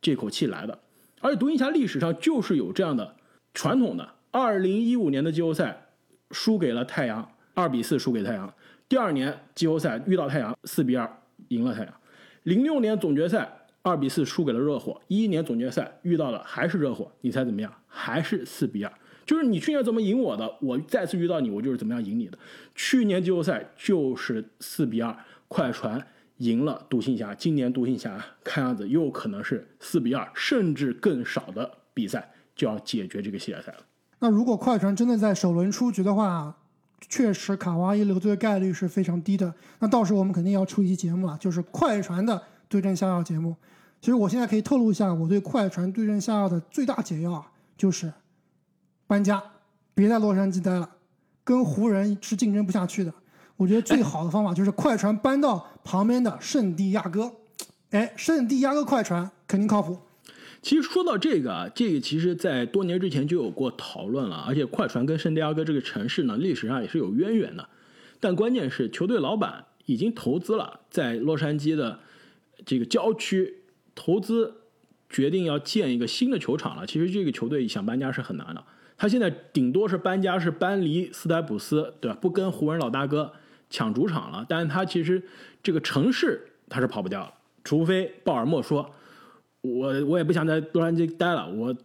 [0.00, 0.78] 这口气来的，
[1.20, 3.16] 而且独行侠历史上就是有这样的
[3.54, 4.06] 传统的。
[4.30, 5.86] 二零一五年的季后赛
[6.32, 8.52] 输给了太阳，二比四输给太阳。
[8.88, 11.10] 第二年季后赛遇到太阳，四比二
[11.48, 11.94] 赢了太阳。
[12.42, 17.72] 零六年总决赛二比四输给了热火，一一年总决赛遇到的还是热火，你猜怎么样？
[17.86, 18.92] 还是四比二。
[19.28, 22.38] 就是你去年怎么赢我的，我再次遇到你，我就是怎么样赢你的。
[22.74, 25.14] 去年季后赛就是四比二，
[25.46, 26.02] 快船。
[26.38, 33.78] 赢了独行侠，今年独行侠看样子又可能是四比二，甚至更少的比赛就要解决这个系列赛了。
[34.20, 36.56] 那如果快船真的在首轮出局的话，
[37.08, 39.52] 确实卡哇伊留队的概率是非常低的。
[39.80, 43.56] 那到时候我们肯定要出一期节目了，就是快船的对阵下药节目。
[44.00, 47.44] 其实我现在可以透露一下，我对快船对阵下药的最大解药，
[47.76, 48.12] 就是
[49.08, 49.42] 搬家，
[49.94, 50.88] 别在洛杉矶待了，
[51.42, 53.12] 跟湖人是竞争不下去的。
[53.56, 57.32] 我觉得最好的方法就是快船搬到旁边的圣地亚哥，
[57.90, 59.98] 哎，圣地亚哥快船肯定靠谱。
[60.60, 67.68] 其实说到这个啊，这个其实在多年之前就有过讨论了，而且快船跟圣地亚哥这个城市呢，历史上也是有渊源的。
[68.20, 71.98] 但关键是球队老板已经投资了，在洛杉矶的
[72.66, 73.54] 这个郊区
[73.94, 74.52] 投资，
[75.08, 76.86] 决定要建一个新的球场了。
[76.86, 78.62] 其实这个球队想搬家是很难的，
[78.98, 82.18] 他现在顶多是搬家是搬离斯台普斯，对吧？
[82.20, 83.32] 不跟湖人老大哥。
[83.70, 85.22] 抢主场了，但是他其实
[85.62, 88.94] 这个城市他是跑不掉了，除非鲍尔默说，
[89.60, 91.76] 我我也不想在洛杉矶待了，我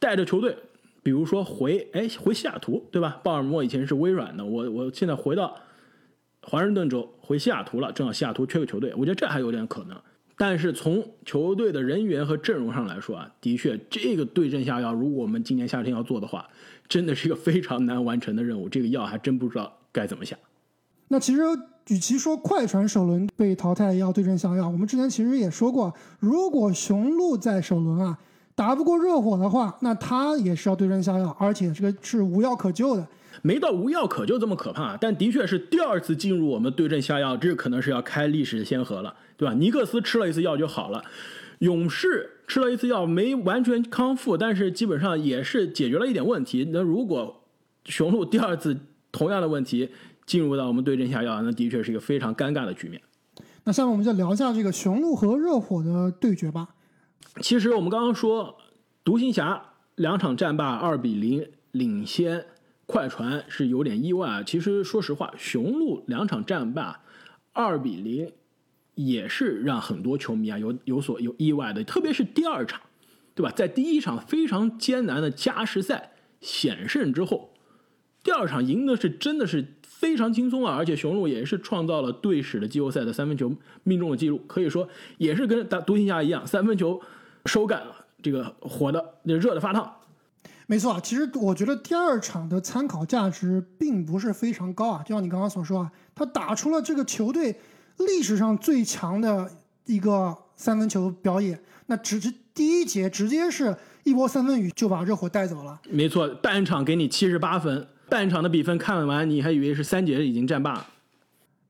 [0.00, 0.56] 带着球队，
[1.04, 3.20] 比如说回哎回西雅图，对吧？
[3.22, 5.56] 鲍尔默以前是微软的，我我现在回到
[6.42, 9.96] 华盛顿州，回西雅图了，正好西雅图缺个球队，我觉得这还有点可能。
[10.40, 16.48] 但是从球队的人员和阵容上来说啊，的确这个对症下药，如果我们今年夏天要做的话，
[16.88, 20.34] 真的是一个非常难完成的任务，这个药还真不知道该怎么下。
[21.08, 21.42] 那其实，
[21.88, 28.18] 与其说快船首轮被淘汰要对症下药，我们之前其实也说过，如果雄鹿在首轮啊
[28.60, 33.06] 打不过热火的话，那他也是要对症下药，而且这个是无药可救的。
[33.40, 39.54] 没到无药可救这么可怕，但的确是第二次进入我们对症下药，这可能是要开历史先河了，对吧？
[39.54, 41.02] 尼克斯吃了一次药就好了，
[41.60, 46.68] 勇士吃了一次药没完全康复，但是基本上也是解决了一点问题。
[46.70, 47.42] 那如果
[47.86, 48.76] 雄鹿第二次
[49.10, 49.88] 同样的问题，
[50.26, 53.00] 进入到我们对症下药，那的确是一个非常尴尬的局面。
[53.64, 56.68] 那下面我们就聊一下这个雄鹿和热火的对决吧。
[57.40, 58.58] 其实我们刚刚说，
[59.04, 59.62] 独行侠
[59.94, 62.46] 两场战罢二比零领先
[62.86, 64.42] 快船是有点意外啊。
[64.42, 67.02] 其实说实话，雄鹿两场战罢
[67.52, 68.32] 二比零
[68.94, 72.80] 也是让很多球迷啊有有所有意外的，特别是第二场，
[73.34, 73.50] 对吧？
[73.50, 77.54] 在第一场非常艰难的加时赛险胜之后，
[78.22, 79.74] 第二场赢的是真的是。
[80.00, 86.98] 非常轻松啊，而且雄鹿也是创造了队史的季后赛的三分球命中的记录，可以说也是跟打独行侠一样，三分球
[87.44, 87.82] 手感
[88.22, 89.94] 这个火的热的发烫。
[90.66, 97.60] 没错啊，其实我觉得第二场的参考价值并不是非常高啊，就像你刚刚所说啊，他打出了这个球队
[97.98, 99.50] 历史上最强的
[99.84, 105.78] 一个三分球表演，那直接第一节直接是一波三分雨就把热火带走了。
[105.90, 107.86] 没错，半场给你七十八分。
[108.10, 110.86] 半场的比分看完，你还以为是三节已经战罢了。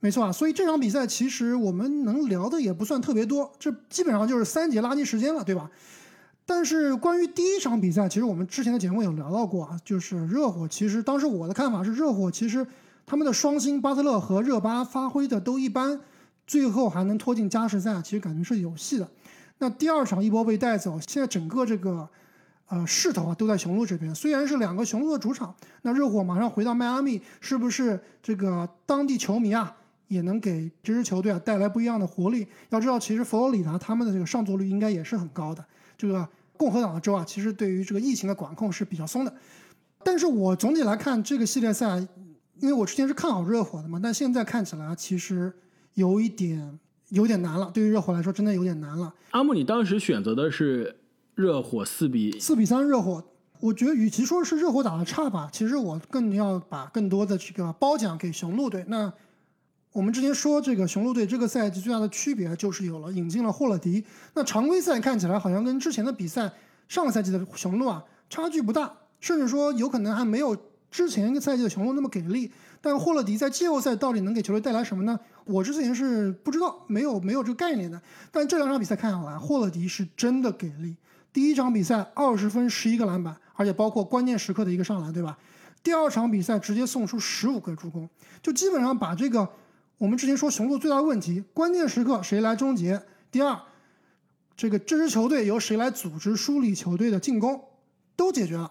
[0.01, 5.71] 没错啊，所以这场比赛其实我们能聊的也不算特别多，这基本上就是三节垃圾时间了，对吧？
[6.47, 12.67] 但是关于第一场比赛，其实我们之前的节目有聊到过啊，就是热火其实当时我的看法是，热火其实
[13.05, 16.01] 他们的双星巴特勒和热巴发挥的都一般，
[16.47, 19.07] 最后还能拖进加时赛，其实感觉是有戏的。
[19.59, 22.09] 那第二场一波被带走，现在整个这个。
[22.71, 24.15] 呃，势头啊都在雄鹿这边。
[24.15, 25.53] 虽然是两个雄鹿的主场，
[25.83, 32.47] 那热火马上回到迈阿密，是不是这个当地球迷啊也能给这支球队啊带来不一样的活力？
[32.69, 35.65] 要知道，其实佛罗里达他们的这个上座率应该也是很高的。
[35.99, 39.35] 这个共和党的州啊，其实对于这个疫情的管控是比较松的。
[40.05, 41.99] 但是我总体来看这个系列赛，
[42.61, 45.53] 因为我之前是看好热火的嘛，但现在看起来其实
[45.95, 46.79] 有一点
[47.09, 47.69] 有点难了。
[47.75, 49.13] 对于热火来说，真的有点难了。
[49.31, 51.00] 阿木，你当时选择的是？
[51.41, 53.25] 热火四比四比三热火。
[53.61, 58.85] 我觉得与其说是热火打的差吧，其实我更要把更多的这个褒奖给雄鹿队。
[58.89, 59.11] 那
[59.93, 64.05] 我们之前说这个雄鹿队这个赛季最大的区别就是有了引进了霍勒迪。
[64.35, 66.53] 那常规赛看起来好像跟之前的比赛，
[66.89, 70.55] 上个赛季的雄鹿啊差距不大，甚至说有可能还没有
[70.91, 72.53] 之前一个赛季的雄鹿那么给力。
[72.83, 75.19] 但霍勒迪在季后赛到底能给球队带来什么呢？
[75.47, 78.01] 我之前是不知道，没有没有这个概念的。
[78.31, 80.97] 但这两场比赛看下来，霍勒迪是真的给力。
[81.33, 85.39] 第一场比赛二十分十一个篮板，而且包括关键时刻的一个上篮，对吧？
[85.83, 88.09] 第二场比赛直接送出十五个助攻，
[88.43, 89.49] 就基本上把这个
[89.97, 93.01] 我们之前说雄鹿最大的问题，关键时刻谁来终结？
[93.31, 93.59] 第二，
[94.57, 97.63] 这个这支球队由谁来组织梳理球队的进攻，
[98.17, 98.71] 都解决了。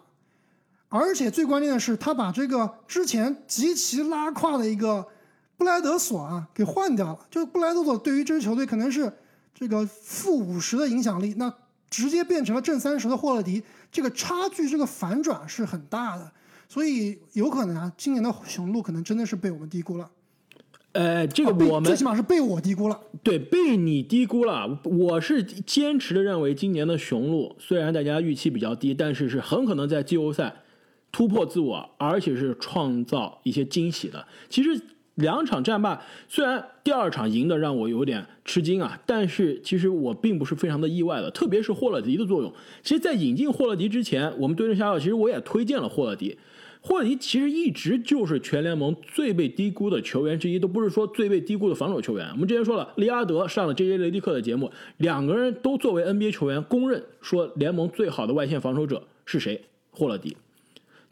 [0.90, 5.08] 而且最关键的是，他把这个之前极其拉胯的一个
[5.56, 7.20] 布莱德索啊给换掉了。
[7.32, 9.12] 就布莱德索对于这支球队可能是
[9.54, 11.52] 这个负五十的影响力，那。
[11.90, 16.32] 直接变成了正三十的霍勒迪，这个差距，这个反转是很大的，
[16.68, 20.10] 所以有可能啊，今年的雄鹿可能真的是被我们低估了。
[20.92, 23.00] 呃，这个我们最起码是被我低估了。
[23.24, 24.80] 对，被你低估了。
[24.84, 30.54] 我是坚持的认为，今年的雄鹿虽然大家预期比较低，但是是很可能在季后赛
[31.12, 34.28] 突破自我，而且是创造一些惊喜的。
[34.50, 34.80] 其实。
[35.20, 42.52] 两场战罢，虽然第二场赢的让我有点吃惊啊，但是其实我并不是非常的意外的，特别是霍勒迪的作用。
[42.82, 46.38] 其实，在引进霍勒迪之前，我们对阵下药，其实我也推荐了霍勒迪。
[46.82, 52.30] 霍勒迪其实一直就是全联盟最被低估的球员之一，都不是说最被低估的防守球员。
[52.32, 53.98] 我们之前说了，利阿德上了 J.J.
[53.98, 59.62] 雷迪克的节目，两个人都作为 NBA 球员公认说联盟最好的外线防守者是谁？
[59.92, 60.38] 霍勒迪。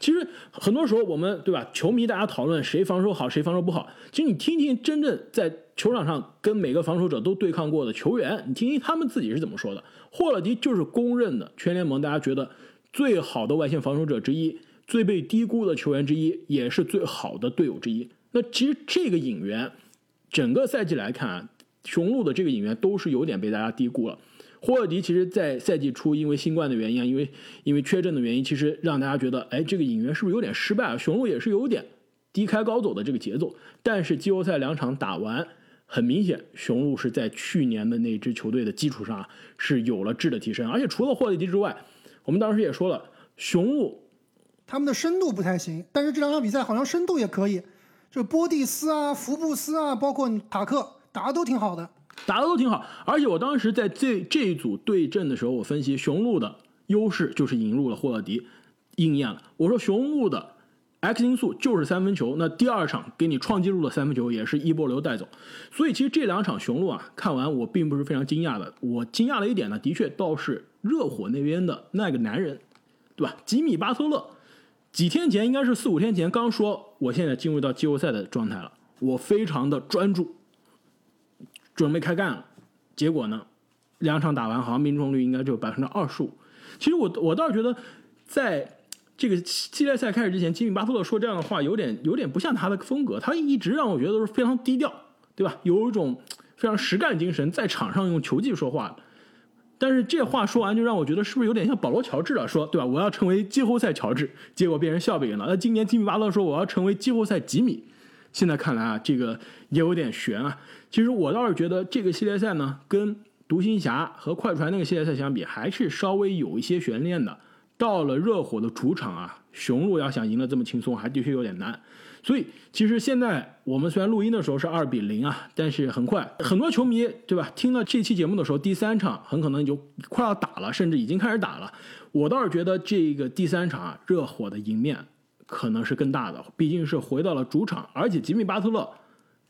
[0.00, 3.88] 其实很多时候我们对吧，球迷大家讨论谁防守好，谁防守不好。
[4.12, 9.82] 其实你听听真正在球场上跟每个防守者都对抗过的球员，你听听他们自己是怎么说的。
[10.10, 12.50] 霍勒迪就是公认的全联盟大家觉得
[12.92, 18.08] 最好的外线防守者之一，最被低估的球员之一，也是最好的队友之一。
[18.32, 19.72] 那其实这个引援，
[20.30, 21.48] 整个赛季来看啊，
[21.84, 24.18] 雄鹿的这个引援都是有点被大家低估了。
[24.60, 27.30] 霍尔迪其实，在赛季初因为新冠的原因啊，因为
[27.64, 30.96] 因为缺阵的原因，其实让大家觉得，哎，这个引援是不是有点失败啊？
[30.96, 31.84] 雄鹿也是有点
[32.32, 33.54] 低开高走的这个节奏。
[33.82, 35.46] 但是季后赛两场打完，
[35.86, 40.68] 很明显，雄鹿是在去年的那支球队的基础上啊是有了质的提升。
[40.68, 41.76] 而且除了霍尔迪之外，
[42.24, 43.04] 我们当时也说了，
[43.36, 44.02] 雄鹿
[44.66, 47.62] 他们的深度不太行，但是这两场比赛好像深度也可以，
[48.10, 51.88] 就波蒂斯啊、福布斯啊，包括塔克打的都挺好的。
[52.28, 56.56] 打的都挺好，而且我当时在这这一组对阵的时候，我分析雄鹿的
[56.88, 58.46] 优势就是引入了霍勒迪，
[58.96, 59.42] 应验了。
[59.56, 60.50] 我说雄鹿的
[61.00, 65.26] X 因素就是三分球，那第二场给你创纪录的三分球也是一波流带走，
[65.72, 68.74] 所以其实这两场雄鹿啊，看完我并不是非常惊讶的。
[68.80, 72.60] 我惊讶的一点呢，的确倒是热火那边的那个男人，
[73.16, 73.34] 对吧？
[73.46, 74.22] 吉米巴特勒，
[74.92, 80.34] 几天前应该是四五天前刚说，我现在进入到季后赛的状态了，我非常的专注。
[81.78, 82.44] 准备开干了，
[82.96, 83.40] 结果呢，
[83.98, 86.36] 两场打完好像命中率应该只有百分之二十五。
[86.80, 87.76] 其实我我倒是觉得，
[88.26, 88.68] 在
[89.16, 93.20] 这个系列赛开始之前，吉米巴特勒说这样的话有点有点不像他的风格。
[93.20, 94.92] 他一直让我觉得都是非常低调，
[95.36, 95.56] 对吧？
[95.62, 96.20] 有一种
[96.56, 98.96] 非常实干精神，在场上用球技说话。
[99.78, 102.48] 但是这话说完，就让我觉得是不是有点像保罗乔治了？
[102.48, 102.84] 说对吧？
[102.84, 105.46] 我要成为季后赛乔治，结果变成笑柄了。
[105.46, 107.84] 那今年吉米巴特勒说我要成为季后赛吉米。
[108.32, 109.38] 现在看来啊，这个
[109.70, 110.58] 也有点悬啊。
[110.90, 117.38] 其实我倒是觉得这个系列赛呢，跟独行侠和快船那个系列赛相比，还是稍微有一些悬念的。
[117.76, 121.80] 到了热火的主场啊，雄鹿要想赢得这么轻松，还的确有点难。
[122.24, 127.48] 所以其实现在我们虽然录音的时候是二比零啊，但是很快很多球迷对吧？
[127.54, 129.76] 听了这期节目的时候，第三场很可能就
[130.08, 131.72] 快要打了，甚至已经开始打了。
[132.10, 134.98] 我倒是觉得这个第三场啊，热火的赢面。
[135.48, 138.88] 可能是更大的，毕竟是回到了主场，而且吉米巴特勒，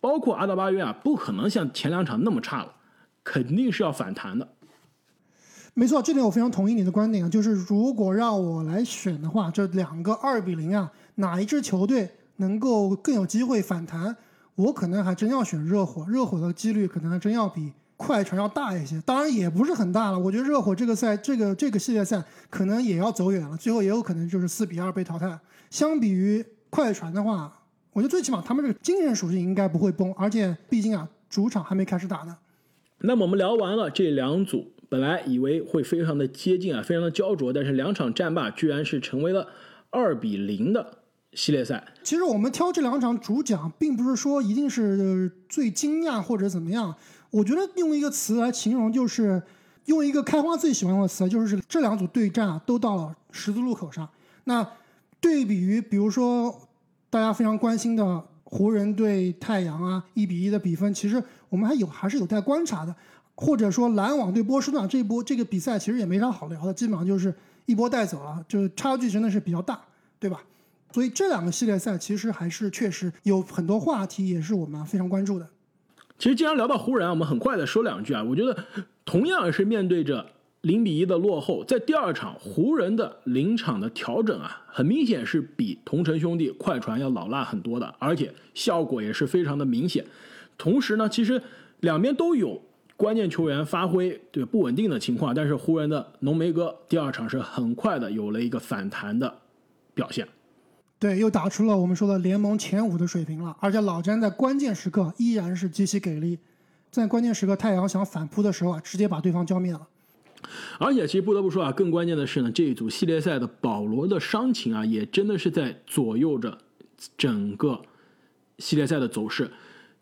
[0.01, 2.73] 包括阿德巴约啊，不可能像前两场那么差了，
[3.25, 4.47] 肯定是要反弹的。
[5.75, 14.17] 没错，这点我非常同意你的观点啊，就是如果让我来选的话，这两个二比零啊，哪一支球队能够更有机会反弹，
[14.55, 17.73] 我可能还真要选热火，热火的几率可能还真要比。
[17.97, 20.19] 快船要大一些，当然也不是很大了。
[20.21, 25.37] 我觉得热火这个赛，这个这个系列赛可能也要走远了，最后也有可能就是四比二被淘汰。
[25.71, 27.63] 相比于快船的话，
[27.93, 32.37] 我觉得最起码他们这个精神属性应该不会崩，而且毕竟啊，主场还没开始打呢。
[33.01, 39.49] 那么我们聊完了这两组，本来以为会非常的接近啊，非常的焦灼，但是两场战罢居然是成为了
[39.91, 40.99] 二比零的
[41.33, 41.93] 系列赛。
[42.03, 46.95] 其实我们挑这两场主讲，并不是说一定是最惊讶或者怎么样。
[47.31, 49.43] 我觉得用一个词来形容，就是
[49.85, 54.09] 用一个开花最喜欢用的词，就是这两组对战啊，都到了十字路口上。
[54.45, 54.67] 那
[55.21, 56.55] 对比于，比如说
[57.11, 62.95] 大家非常关心的湖人对太阳啊，一比一的比分，其实我们还有还是有待观察的。
[63.41, 67.33] 或者说篮网对波士顿这一波这个比赛其实也没啥好聊的，基本上就是
[67.67, 69.81] 一波带走了，就差距真的是比较大，
[70.19, 70.43] 对吧？
[70.93, 75.47] 所以这两个系列赛其实还是确实有很多话题，也是我们非常关注的。
[76.19, 78.65] 其实既然聊到湖人，我们很快的说两句啊，我觉得
[79.05, 80.27] 同样是面对着
[80.63, 90.05] 零比一的落后，在第二场湖人的临场的调整啊，很明显是比同城兄弟快船要老辣很多的，而且效果也是非常的明显。
[90.57, 91.43] 同时呢，其实
[91.81, 92.63] 两边都有。
[92.97, 99.33] 关键球员发挥对不稳定的情况，但是湖人的浓眉哥第二场是很快的有了一个反弹的
[99.95, 100.27] 表现，
[100.99, 103.57] 对，又打出了我们说的联盟前五的水平了。
[103.61, 106.41] 而且老詹在关键时刻依然是极其给力，
[106.91, 109.87] 在关键时刻太阳想反扑的时候啊，直接把对方浇灭了。
[110.79, 116.59] 而且其实不得不说啊，更关键的是呢，这一组系列赛的保罗的伤情啊，也真的是在左右着
[117.17, 117.81] 整个
[118.59, 119.51] 系列赛的走势。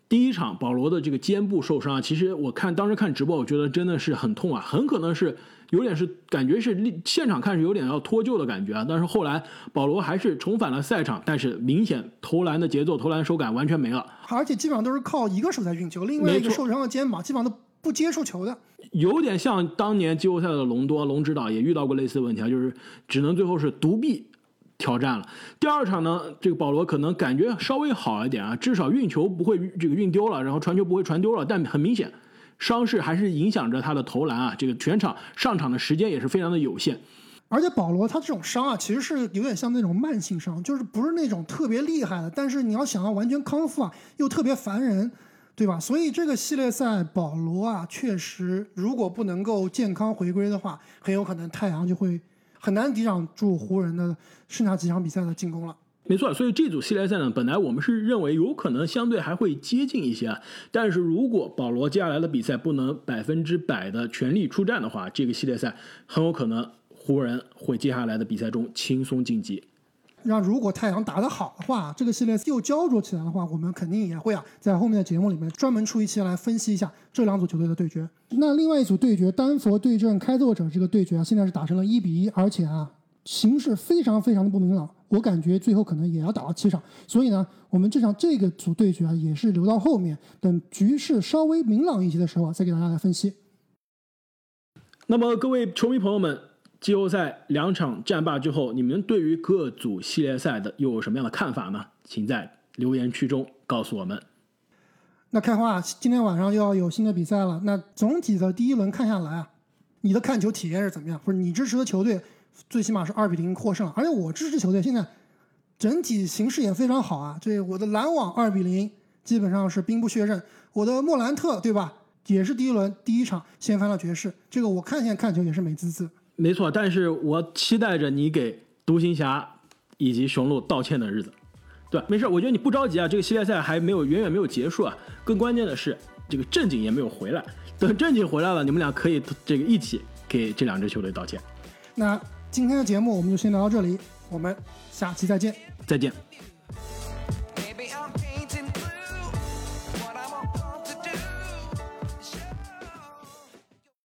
[0.09, 5.37] 第一场保罗的这个肩部受伤啊，其实我看当时看直播，我觉得真的是很痛啊，很可能是
[5.71, 8.85] 有点是感觉是现场看是有点要脱臼的感觉啊。
[8.87, 17.57] 但是后来保罗还是重返了赛场，但是明显投篮的节奏、投篮手感完全没了，而且基本上都是靠一个手在运球，另外一个受伤的肩膀基本上都
[17.87, 18.57] 不接触球的，
[18.91, 22.73] 有点像当年季后赛的隆多，龙指导也遇到过类似的问题啊，就是
[23.07, 24.27] 只能最后是独臂。
[24.77, 25.25] 挑战了
[25.57, 31.45] 第二场呢，这个保罗可能感觉稍微好一点啊，至少运球不会这个运丢了，然后传球不会传丢了。
[31.45, 32.11] 但很明显，
[32.59, 34.53] 伤势还是影响着他的投篮啊。
[34.57, 36.99] 这个全场上场的时间也是非常的有限。
[37.47, 45.09] 而且保罗他这种伤啊，其实是有点像那种慢性伤，就是不是那种特别厉害的，但是你要想要完全康复啊，又特别烦人，
[45.57, 45.77] 对吧？
[45.77, 52.21] 所以这个系列赛保罗啊，确实如果不能够健康回归的话，很有可能太阳就会。
[52.59, 55.77] 很难抵挡住湖人的剩下几场比赛的进攻了。
[56.03, 60.35] 没错，所以这组系列赛呢，本来我们是认为有可能相对还会接近一些，
[60.71, 65.75] 但是如果保罗接下来的比赛不能百分之百的全力出战的话，这个系列赛
[66.07, 69.63] 很有可能湖人会接下来的比赛中轻松晋级。
[70.27, 78.07] 让如果太阳打得好的话，这个系列又焦灼起来的话，我们肯定也会啊，在后面的节目里面专门出一期来分析一下这两组球队的对决。
[78.31, 82.91] 那另外一组对决，丹佛对阵开拓者这个对决啊，现在是打成了一比一，而且啊，
[83.23, 84.89] 形势非常非常的不明朗。
[85.07, 93.33] 我感觉最后可能也要打到七场，所以呢，我们这场这个组对决啊，也是留到后面，等局势稍微明朗一些的时候，再给大家来分析。
[95.07, 96.37] 那么各位球迷朋友们。
[96.79, 101.85] 季后赛两场战罢之后，你们对于各组系列赛的又有什么样的看法呢？
[102.03, 104.21] 请在留言区中告诉我们。
[105.31, 107.59] 那开花，今天晚上又要有新的比赛了。
[107.63, 109.49] 那总体的第一轮看下来啊，
[110.01, 111.19] 你的看球体验是怎么样？
[111.25, 112.21] 或者你支持的球队
[112.69, 115.05] 最起码是二比零获胜，而且我支持球队现在
[115.79, 117.37] 整体形势也非常好啊。
[117.41, 118.89] 这我的篮网二比零
[119.23, 120.41] 基本上是兵不血刃，
[120.73, 121.91] 我的莫兰特对吧？
[122.27, 126.09] 也是第一轮第一场掀翻了爵士，这个我看现在看球也是美滋滋。
[126.37, 129.55] 没错，但是我期待着你给独行侠
[129.97, 131.29] 以及雄鹿道歉的日子。
[131.89, 134.95] 对，没事，我觉得你不着急啊，这个系列赛还没有远远没有结束啊。
[135.23, 135.97] 更关键的是，
[136.29, 137.43] 这个正经也没有回来。
[137.79, 141.41] 等正经回来了，你们俩可以这个一起给这两支球队道歉。
[141.95, 142.19] 那
[142.51, 143.97] 今天的节目我们就先聊到这里，
[144.29, 144.55] 我们
[144.91, 145.55] 下期再见。
[145.85, 146.26] 再见。